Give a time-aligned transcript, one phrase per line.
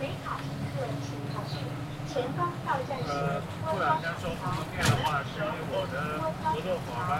[0.00, 1.62] 呃卡乘客请靠前，
[2.08, 3.06] 前方到站是
[3.62, 4.02] 郭庄，
[5.70, 5.94] 我的
[6.42, 7.12] 合作伙伴。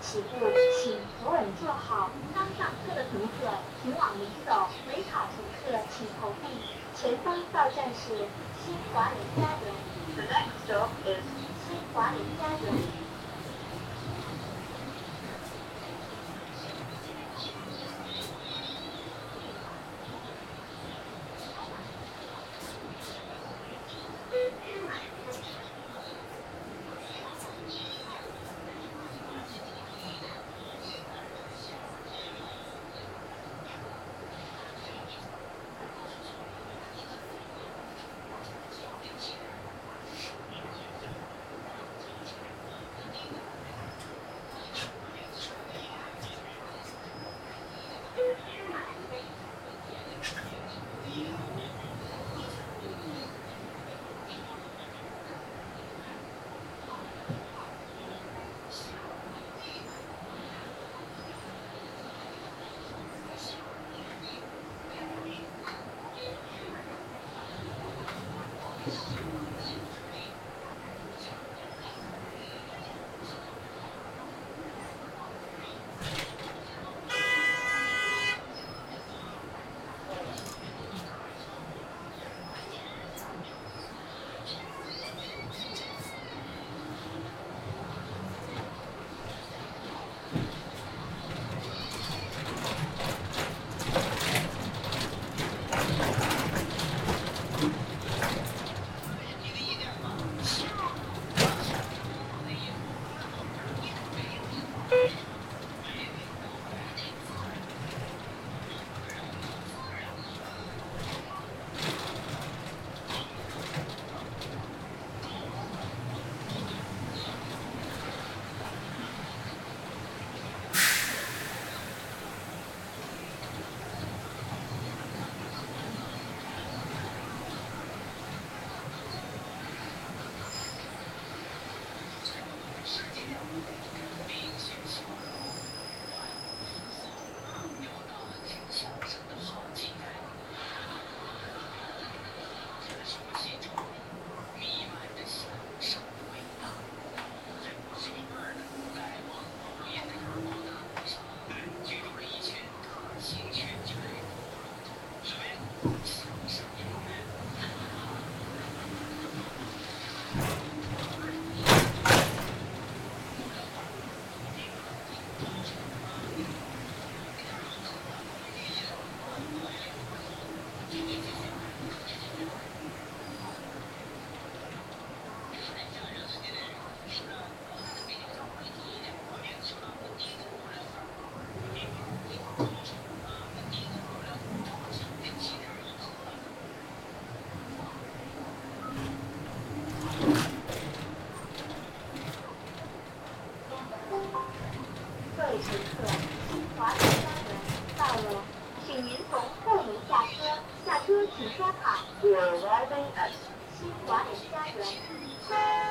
[0.00, 0.46] 起步，
[0.82, 1.72] 请扶稳坐。
[1.72, 2.10] 好。
[2.34, 3.48] 刚上车的乘客
[3.82, 6.46] 请往里走，没卡乘客请投币。
[6.94, 8.28] 前方到站是
[8.64, 9.72] 新华林家园。
[10.14, 11.24] The next stop is
[11.66, 13.05] 新华林家园。
[195.66, 196.06] 乘客，
[196.48, 197.50] 新华北家园
[197.98, 198.40] 到了，
[198.86, 200.34] 请您从后门下车。
[200.84, 202.04] 下车请刷卡。
[202.22, 203.32] We're arriving at
[203.76, 205.85] 新华联家园。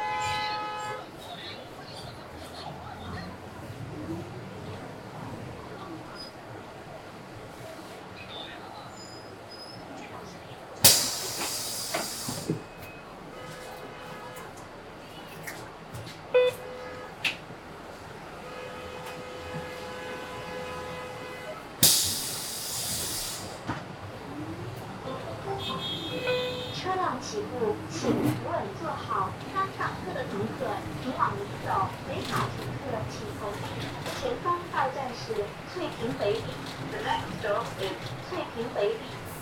[32.15, 32.22] 走。
[32.22, 33.60] 没卡乘客请投币。
[34.22, 35.34] 前方到站是
[35.74, 36.43] 翠屏北里。
[36.91, 37.91] The next stop is
[38.29, 39.35] 翠屏北里。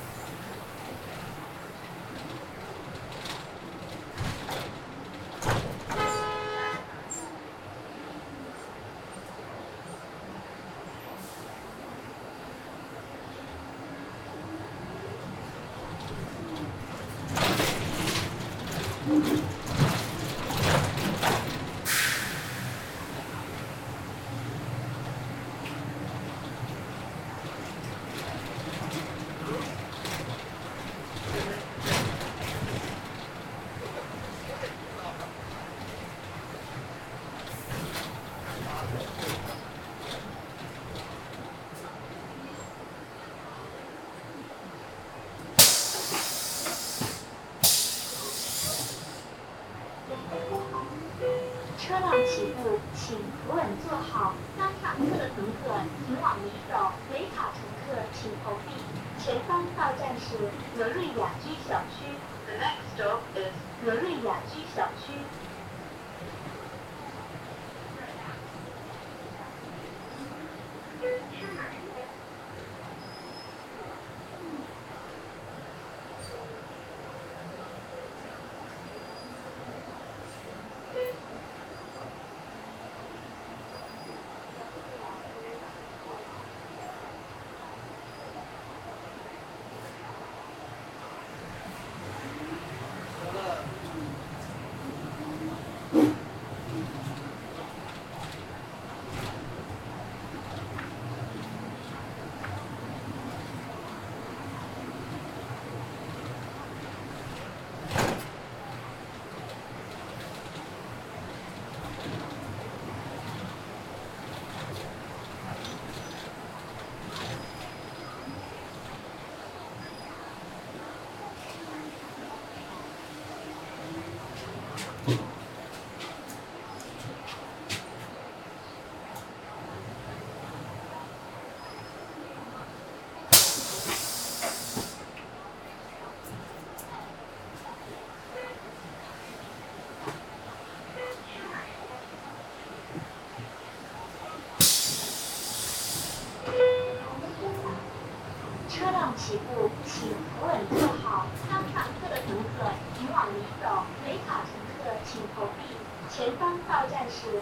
[155.14, 155.78] 请投币。
[156.10, 157.38] 前方到站是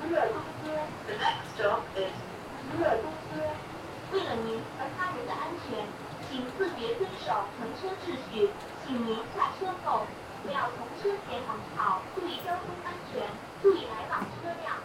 [0.00, 0.72] 格尔东哥。
[1.04, 2.16] The next stop is
[2.72, 3.44] 格尔东哥。
[4.16, 5.84] 为了您和他人的安全，
[6.26, 8.48] 请自觉遵守乘车秩序。
[8.86, 10.06] 请您下车后
[10.42, 13.28] 不要从车前往后，注意交通安全，
[13.60, 14.80] 注意来往车辆。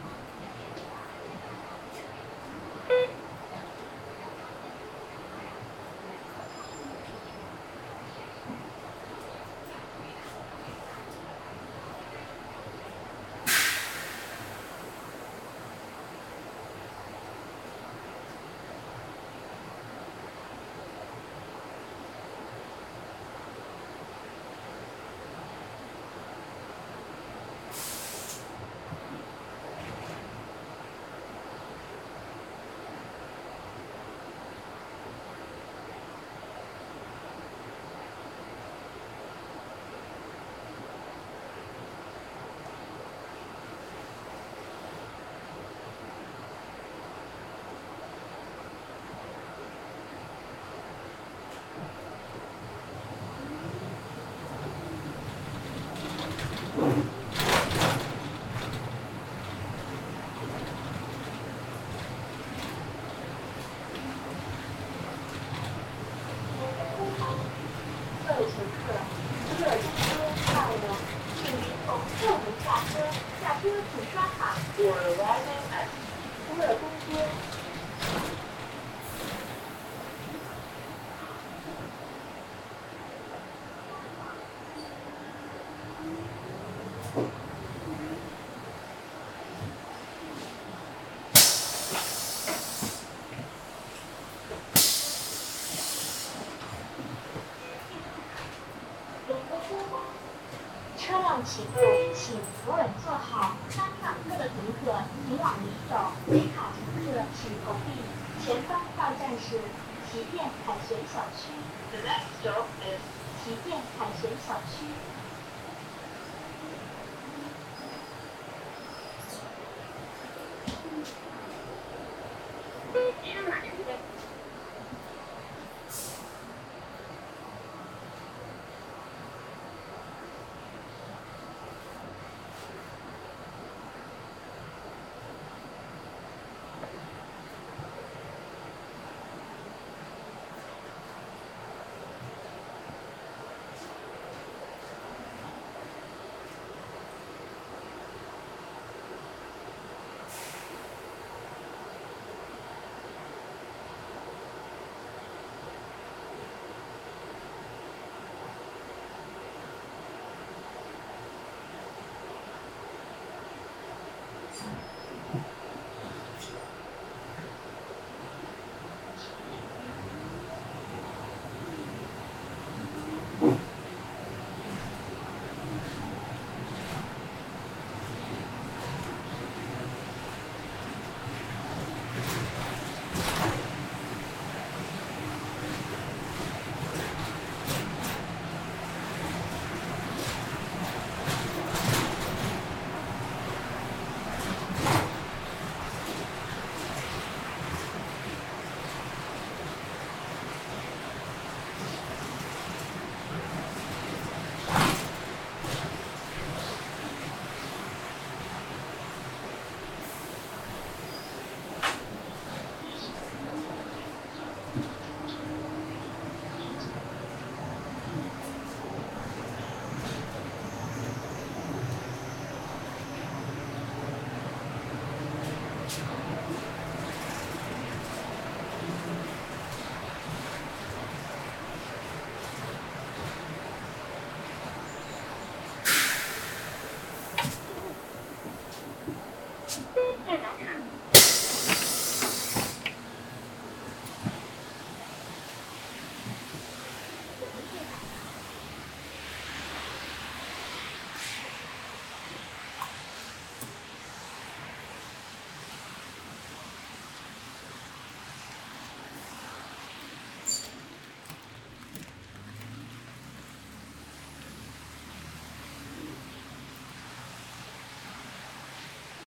[74.85, 75.34] for a lot
[105.45, 108.01] 往里走，北卡乘客请投币。
[108.43, 109.61] 前方到站是
[110.09, 111.53] 旗舰凯旋小区。
[111.91, 112.97] The next stop is
[113.43, 114.89] 旗舰凯旋小区。